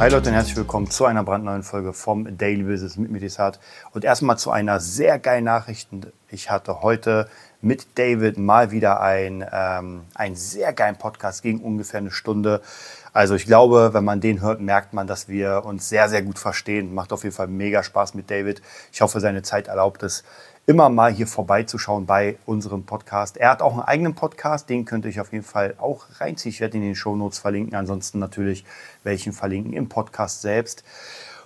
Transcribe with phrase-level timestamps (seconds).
[0.00, 3.60] Hi Leute und herzlich willkommen zu einer brandneuen Folge vom Daily Business mit Medisat.
[3.92, 5.88] Und erstmal zu einer sehr geilen Nachricht.
[6.28, 7.28] Ich hatte heute
[7.60, 12.60] mit David mal wieder ein, ähm, einen sehr geilen Podcast, ging ungefähr eine Stunde.
[13.12, 16.40] Also ich glaube, wenn man den hört, merkt man, dass wir uns sehr, sehr gut
[16.40, 16.92] verstehen.
[16.92, 18.62] Macht auf jeden Fall mega Spaß mit David.
[18.92, 20.24] Ich hoffe, seine Zeit erlaubt es
[20.66, 23.36] immer mal hier vorbeizuschauen bei unserem Podcast.
[23.36, 26.50] Er hat auch einen eigenen Podcast, den könnt ihr euch auf jeden Fall auch reinziehen.
[26.52, 28.64] Ich werde ihn in den Show Notes verlinken, ansonsten natürlich
[29.02, 30.84] welchen verlinken im Podcast selbst.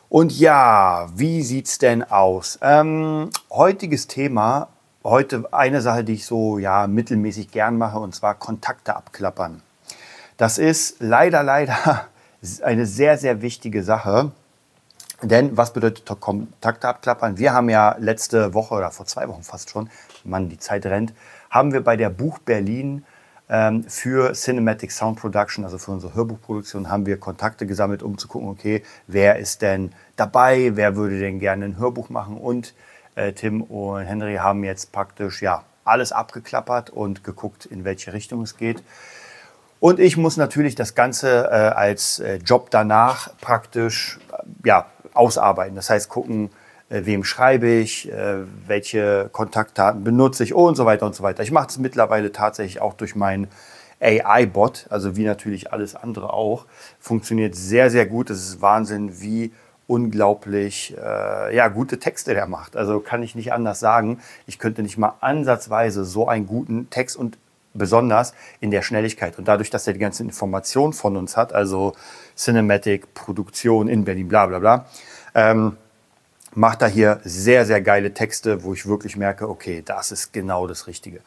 [0.08, 2.58] Und ja, wie sieht's denn aus?
[2.62, 4.68] Ähm, heutiges Thema,
[5.04, 9.62] heute eine Sache, die ich so ja mittelmäßig gern mache, und zwar Kontakte abklappern.
[10.36, 12.06] Das ist leider, leider
[12.62, 14.30] eine sehr, sehr wichtige Sache.
[15.22, 17.38] Denn was bedeutet Kontakte abklappern?
[17.38, 19.90] Wir haben ja letzte Woche oder vor zwei Wochen fast schon,
[20.22, 21.12] Mann, die Zeit rennt,
[21.50, 23.04] haben wir bei der Buch Berlin
[23.48, 28.28] ähm, für Cinematic Sound Production, also für unsere Hörbuchproduktion, haben wir Kontakte gesammelt, um zu
[28.28, 32.74] gucken, okay, wer ist denn dabei, wer würde denn gerne ein Hörbuch machen und
[33.16, 38.42] äh, Tim und Henry haben jetzt praktisch ja alles abgeklappert und geguckt, in welche Richtung
[38.42, 38.84] es geht.
[39.80, 44.18] Und ich muss natürlich das Ganze äh, als äh, Job danach praktisch
[44.64, 44.86] ja,
[45.18, 45.74] ausarbeiten.
[45.74, 46.50] Das heißt, gucken,
[46.88, 51.42] äh, wem schreibe ich, äh, welche Kontaktdaten benutze ich und so weiter und so weiter.
[51.42, 53.48] Ich mache das mittlerweile tatsächlich auch durch meinen
[54.00, 56.66] AI-Bot, also wie natürlich alles andere auch.
[57.00, 58.30] Funktioniert sehr, sehr gut.
[58.30, 59.52] Es ist Wahnsinn, wie
[59.88, 62.76] unglaublich äh, ja, gute Texte der macht.
[62.76, 64.20] Also kann ich nicht anders sagen.
[64.46, 67.38] Ich könnte nicht mal ansatzweise so einen guten Text und
[67.74, 69.38] besonders in der Schnelligkeit.
[69.38, 71.94] Und dadurch, dass er die ganzen Informationen von uns hat, also
[72.36, 74.86] Cinematic, Produktion in Berlin, bla bla bla,
[75.38, 75.76] ähm,
[76.54, 80.66] macht er hier sehr, sehr geile Texte, wo ich wirklich merke, okay, das ist genau
[80.66, 81.20] das Richtige.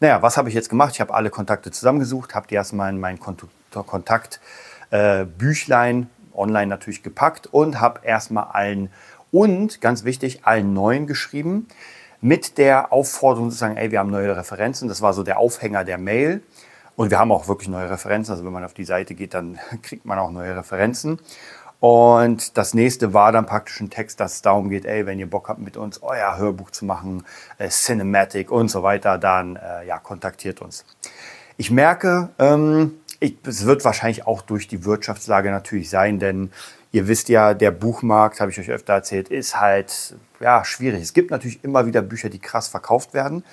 [0.00, 0.94] Naja, was habe ich jetzt gemacht?
[0.94, 7.46] Ich habe alle Kontakte zusammengesucht, habe die erstmal in mein Kontaktbüchlein äh, online natürlich gepackt
[7.48, 8.90] und habe erstmal allen
[9.30, 11.68] und ganz wichtig, allen neuen geschrieben
[12.22, 14.88] mit der Aufforderung zu sagen, ey, wir haben neue Referenzen.
[14.88, 16.42] Das war so der Aufhänger der Mail.
[16.96, 18.32] Und wir haben auch wirklich neue Referenzen.
[18.32, 21.20] Also wenn man auf die Seite geht, dann kriegt man auch neue Referenzen.
[21.80, 25.30] Und das nächste war dann praktisch ein Text, dass es darum geht, ey, wenn ihr
[25.30, 27.24] Bock habt, mit uns euer Hörbuch zu machen,
[27.58, 30.84] äh, Cinematic und so weiter, dann äh, ja, kontaktiert uns.
[31.56, 36.50] Ich merke, ähm, ich, es wird wahrscheinlich auch durch die Wirtschaftslage natürlich sein, denn
[36.90, 41.02] ihr wisst ja, der Buchmarkt, habe ich euch öfter erzählt, ist halt ja, schwierig.
[41.02, 43.44] Es gibt natürlich immer wieder Bücher, die krass verkauft werden.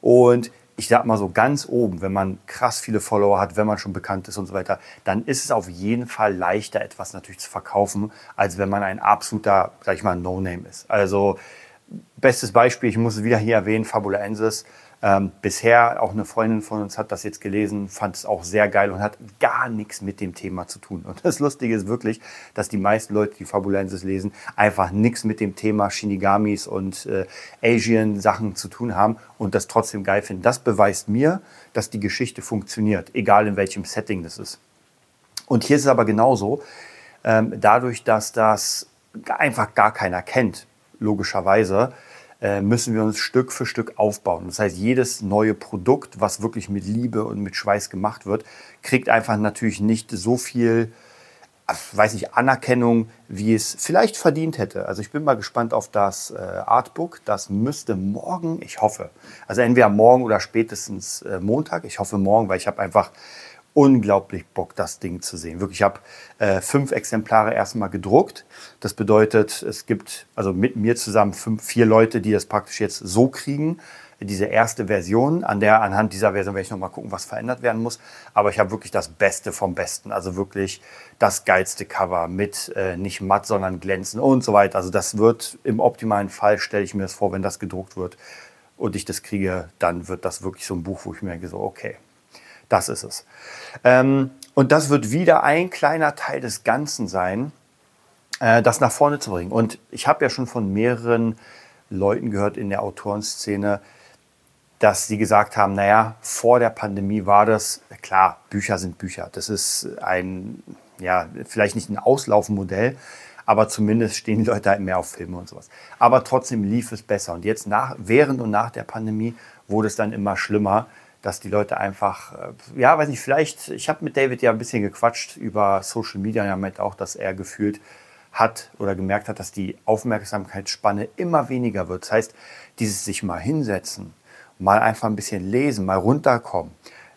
[0.00, 3.78] Und ich sag mal so ganz oben, wenn man krass viele Follower hat, wenn man
[3.78, 7.40] schon bekannt ist und so weiter, dann ist es auf jeden Fall leichter, etwas natürlich
[7.40, 10.88] zu verkaufen, als wenn man ein absoluter, sag ich mal, No-Name ist.
[10.88, 11.36] Also,
[12.16, 14.64] bestes Beispiel, ich muss es wieder hier erwähnen, Fabulaensis.
[15.00, 18.68] Ähm, bisher auch eine Freundin von uns hat das jetzt gelesen, fand es auch sehr
[18.68, 21.04] geil und hat gar nichts mit dem Thema zu tun.
[21.06, 22.20] Und das Lustige ist wirklich,
[22.54, 27.26] dass die meisten Leute, die Fabulensis lesen, einfach nichts mit dem Thema Shinigamis und äh,
[27.62, 30.42] Asian-Sachen zu tun haben und das trotzdem geil finden.
[30.42, 31.42] Das beweist mir,
[31.74, 34.58] dass die Geschichte funktioniert, egal in welchem Setting das ist.
[35.46, 36.60] Und hier ist es aber genauso.
[37.22, 38.88] Ähm, dadurch, dass das
[39.28, 40.66] einfach gar keiner kennt,
[40.98, 41.92] logischerweise,
[42.40, 44.44] müssen wir uns Stück für Stück aufbauen.
[44.46, 48.44] Das heißt, jedes neue Produkt, was wirklich mit Liebe und mit Schweiß gemacht wird,
[48.82, 50.92] kriegt einfach natürlich nicht so viel,
[51.92, 54.86] weiß nicht, Anerkennung, wie es vielleicht verdient hätte.
[54.86, 57.20] Also ich bin mal gespannt auf das äh, Artbook.
[57.24, 59.10] Das müsste morgen, ich hoffe,
[59.48, 61.84] also entweder morgen oder spätestens äh, Montag.
[61.84, 63.10] Ich hoffe morgen, weil ich habe einfach
[63.74, 65.60] unglaublich Bock, das Ding zu sehen.
[65.60, 66.00] Wirklich, ich habe
[66.38, 68.44] äh, fünf Exemplare erstmal gedruckt.
[68.80, 72.98] Das bedeutet, es gibt also mit mir zusammen fünf, vier Leute, die das praktisch jetzt
[72.98, 73.78] so kriegen.
[74.20, 77.80] Diese erste Version, an der anhand dieser Version werde ich nochmal gucken, was verändert werden
[77.80, 78.00] muss.
[78.34, 80.10] Aber ich habe wirklich das Beste vom Besten.
[80.10, 80.82] Also wirklich
[81.20, 84.76] das geilste Cover mit äh, nicht matt, sondern glänzen und so weiter.
[84.76, 88.16] Also das wird im optimalen Fall, stelle ich mir das vor, wenn das gedruckt wird
[88.76, 91.48] und ich das kriege, dann wird das wirklich so ein Buch, wo ich mir denke,
[91.48, 91.96] so, okay,
[92.68, 93.24] das ist es.
[93.84, 97.52] Ähm, und das wird wieder ein kleiner Teil des Ganzen sein,
[98.40, 99.52] äh, das nach vorne zu bringen.
[99.52, 101.36] Und ich habe ja schon von mehreren
[101.90, 103.80] Leuten gehört in der Autorenszene,
[104.78, 109.28] dass sie gesagt haben, naja, vor der Pandemie war das, klar, Bücher sind Bücher.
[109.32, 110.62] Das ist ein,
[111.00, 112.96] ja, vielleicht nicht ein Auslaufmodell,
[113.44, 115.68] aber zumindest stehen die Leute halt mehr auf Filme und sowas.
[115.98, 117.32] Aber trotzdem lief es besser.
[117.32, 119.34] Und jetzt nach, während und nach der Pandemie
[119.66, 120.86] wurde es dann immer schlimmer,
[121.22, 124.58] dass die Leute einfach, äh, ja, weiß nicht, vielleicht, ich habe mit David ja ein
[124.58, 127.80] bisschen gequatscht über Social Media, ja, mit auch, dass er gefühlt
[128.32, 132.04] hat oder gemerkt hat, dass die Aufmerksamkeitsspanne immer weniger wird.
[132.04, 132.34] Das heißt,
[132.78, 134.14] dieses sich mal hinsetzen,
[134.58, 136.72] mal einfach ein bisschen lesen, mal runterkommen,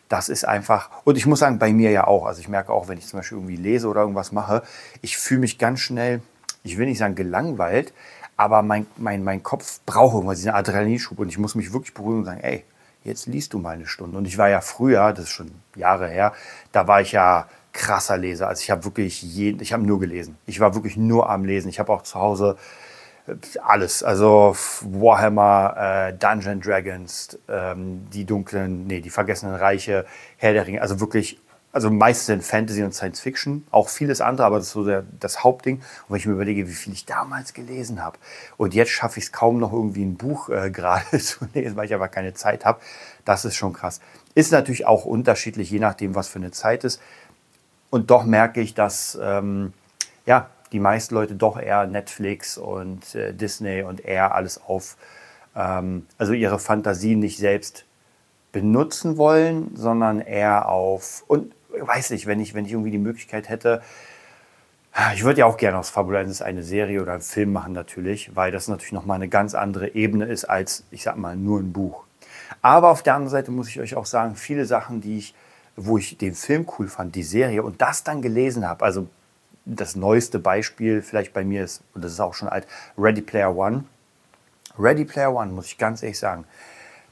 [0.09, 2.89] das ist einfach, und ich muss sagen, bei mir ja auch, also ich merke auch,
[2.89, 4.62] wenn ich zum Beispiel irgendwie lese oder irgendwas mache,
[5.01, 6.21] ich fühle mich ganz schnell,
[6.63, 7.94] ich will nicht sagen gelangweilt,
[8.36, 12.19] aber mein, mein, mein Kopf braucht irgendwas, diesen Adrenalinschub und ich muss mich wirklich beruhigen
[12.19, 12.65] und sagen, ey,
[13.03, 14.18] jetzt liest du mal eine Stunde.
[14.18, 16.33] Und ich war ja früher, das ist schon Jahre her,
[16.71, 18.48] da war ich ja krasser Leser.
[18.48, 20.38] Also ich habe wirklich jeden, ich habe nur gelesen.
[20.45, 21.69] Ich war wirklich nur am Lesen.
[21.69, 22.57] Ich habe auch zu Hause
[23.63, 24.03] alles.
[24.03, 30.06] Also Warhammer, äh, Dungeon Dragons, ähm, die dunklen, nee, die vergessenen Reiche,
[30.38, 31.39] Herr der Ringe, also wirklich,
[31.74, 35.44] also meistens Fantasy und Science Fiction, auch vieles andere, aber das ist so der, das
[35.44, 35.78] Hauptding.
[35.78, 38.18] Und wenn ich mir überlege, wie viel ich damals gelesen habe
[38.58, 41.86] und jetzt schaffe ich es kaum noch irgendwie ein Buch äh, gerade zu lesen, weil
[41.86, 42.82] ich aber keine Zeit habe,
[43.26, 44.02] das ist schon krass.
[44.36, 47.02] Ist natürlich auch unterschiedlich, je nachdem, was für eine Zeit ist.
[47.90, 49.74] Und doch merke ich, dass ähm,
[50.26, 54.98] ja, die meisten Leute doch eher Netflix und äh, Disney und eher alles auf,
[55.56, 57.86] ähm, also ihre Fantasie nicht selbst
[58.52, 61.54] benutzen wollen, sondern eher auf, und
[61.88, 63.81] weiß nicht, wenn ich, wenn ich irgendwie die Möglichkeit hätte,
[65.13, 68.51] ich würde ja auch gerne aus Fabulensis eine Serie oder einen Film machen natürlich, weil
[68.51, 72.04] das natürlich nochmal eine ganz andere Ebene ist als, ich sag mal, nur ein Buch.
[72.62, 75.33] Aber auf der anderen Seite muss ich euch auch sagen, viele Sachen, die ich,
[75.78, 79.07] wo ich den Film cool fand, die Serie und das dann gelesen habe, also
[79.63, 82.68] das neueste Beispiel vielleicht bei mir ist, und das ist auch schon alt,
[82.98, 83.86] Ready Player One.
[84.77, 86.45] Ready Player One, muss ich ganz ehrlich sagen,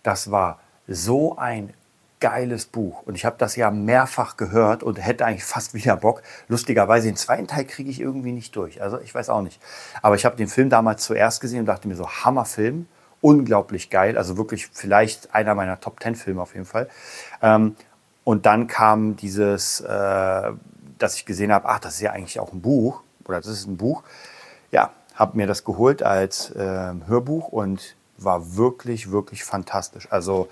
[0.03, 1.73] das war so ein
[2.19, 3.03] geiles Buch.
[3.03, 6.21] Und ich habe das ja mehrfach gehört und hätte eigentlich fast wieder Bock.
[6.47, 8.81] Lustigerweise, den zweiten Teil kriege ich irgendwie nicht durch.
[8.81, 9.61] Also ich weiß auch nicht.
[10.01, 12.87] Aber ich habe den Film damals zuerst gesehen und dachte mir so, Hammerfilm.
[13.21, 14.17] Unglaublich geil.
[14.17, 16.87] Also wirklich vielleicht einer meiner Top Ten Filme auf jeden Fall.
[17.41, 17.75] Ähm,
[18.23, 20.51] und dann kam dieses äh,
[20.99, 23.65] dass ich gesehen habe, ach, das ist ja eigentlich auch ein Buch oder das ist
[23.65, 24.03] ein Buch.
[24.71, 30.07] Ja, habe mir das geholt als äh, Hörbuch und war wirklich, wirklich fantastisch.
[30.11, 30.49] Also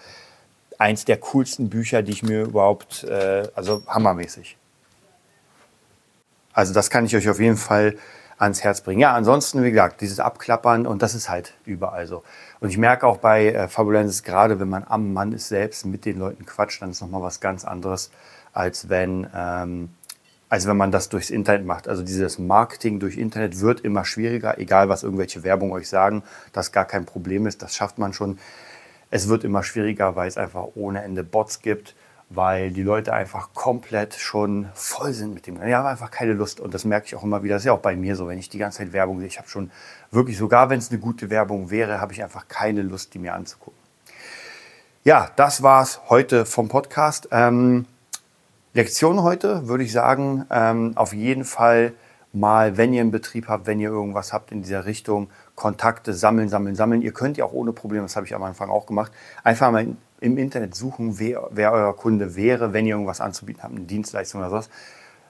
[0.78, 4.58] eins der coolsten Bücher, die ich mir überhaupt, äh, also hammermäßig.
[6.54, 7.98] Also das kann ich euch auf jeden Fall
[8.40, 9.00] ans Herz bringen.
[9.00, 12.24] Ja, ansonsten, wie gesagt, dieses Abklappern und das ist halt überall so.
[12.60, 16.06] Und ich merke auch bei äh, Fabulensis, gerade wenn man am Mann ist selbst, mit
[16.06, 18.12] den Leuten quatscht, dann ist nochmal was ganz anderes,
[18.54, 19.90] als wenn ähm,
[20.50, 21.88] als wenn man das durchs Internet macht.
[21.88, 26.24] Also dieses Marketing durch Internet wird immer schwieriger, egal was irgendwelche Werbung euch sagen,
[26.54, 28.40] das gar kein Problem ist, das schafft man schon.
[29.10, 31.96] Es wird immer schwieriger, weil es einfach ohne Ende Bots gibt,
[32.30, 35.62] weil die Leute einfach komplett schon voll sind mit dem.
[35.62, 37.56] Die haben einfach keine Lust und das merke ich auch immer wieder.
[37.56, 39.28] Das ist ja auch bei mir so, wenn ich die ganze Zeit Werbung sehe.
[39.28, 39.72] Ich habe schon
[40.12, 43.34] wirklich, sogar wenn es eine gute Werbung wäre, habe ich einfach keine Lust, die mir
[43.34, 43.80] anzugucken.
[45.06, 47.30] Ja, das war's heute vom Podcast.
[47.32, 47.86] Ähm,
[48.74, 51.94] Lektion heute würde ich sagen, ähm, auf jeden Fall
[52.40, 56.50] mal, wenn ihr einen Betrieb habt, wenn ihr irgendwas habt in dieser Richtung, Kontakte sammeln,
[56.50, 57.02] sammeln, sammeln.
[57.02, 59.12] Ihr könnt ja auch ohne Probleme, das habe ich am Anfang auch gemacht,
[59.44, 59.88] einfach mal
[60.20, 64.42] im Internet suchen, wer, wer euer Kunde wäre, wenn ihr irgendwas anzubieten habt, eine Dienstleistung
[64.42, 64.70] oder sowas.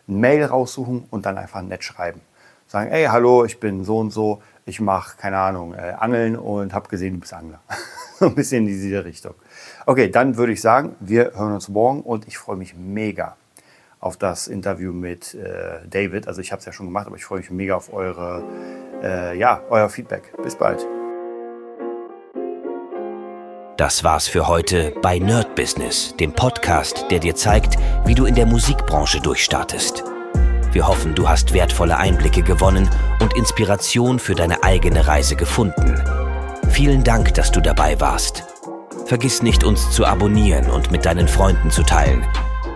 [0.08, 2.22] Ein Mail raussuchen und dann einfach nett schreiben.
[2.68, 6.74] Sagen, ey, hallo, ich bin so und so, ich mache, keine Ahnung, äh, Angeln und
[6.74, 7.62] habe gesehen, du bist Angler.
[8.20, 9.34] so ein bisschen in diese Richtung.
[9.86, 13.38] Okay, dann würde ich sagen, wir hören uns morgen und ich freue mich mega
[14.00, 16.28] auf das Interview mit äh, David.
[16.28, 18.44] Also ich habe es ja schon gemacht, aber ich freue mich mega auf eure,
[19.04, 20.34] äh, ja, euer Feedback.
[20.44, 20.86] Bis bald.
[23.78, 27.76] Das war's für heute bei Nerd Business, dem Podcast, der dir zeigt,
[28.06, 30.04] wie du in der Musikbranche durchstartest.
[30.72, 32.90] Wir hoffen, du hast wertvolle Einblicke gewonnen
[33.20, 35.96] und Inspiration für deine eigene Reise gefunden.
[36.70, 38.44] Vielen Dank, dass du dabei warst.
[39.06, 42.26] Vergiss nicht, uns zu abonnieren und mit deinen Freunden zu teilen.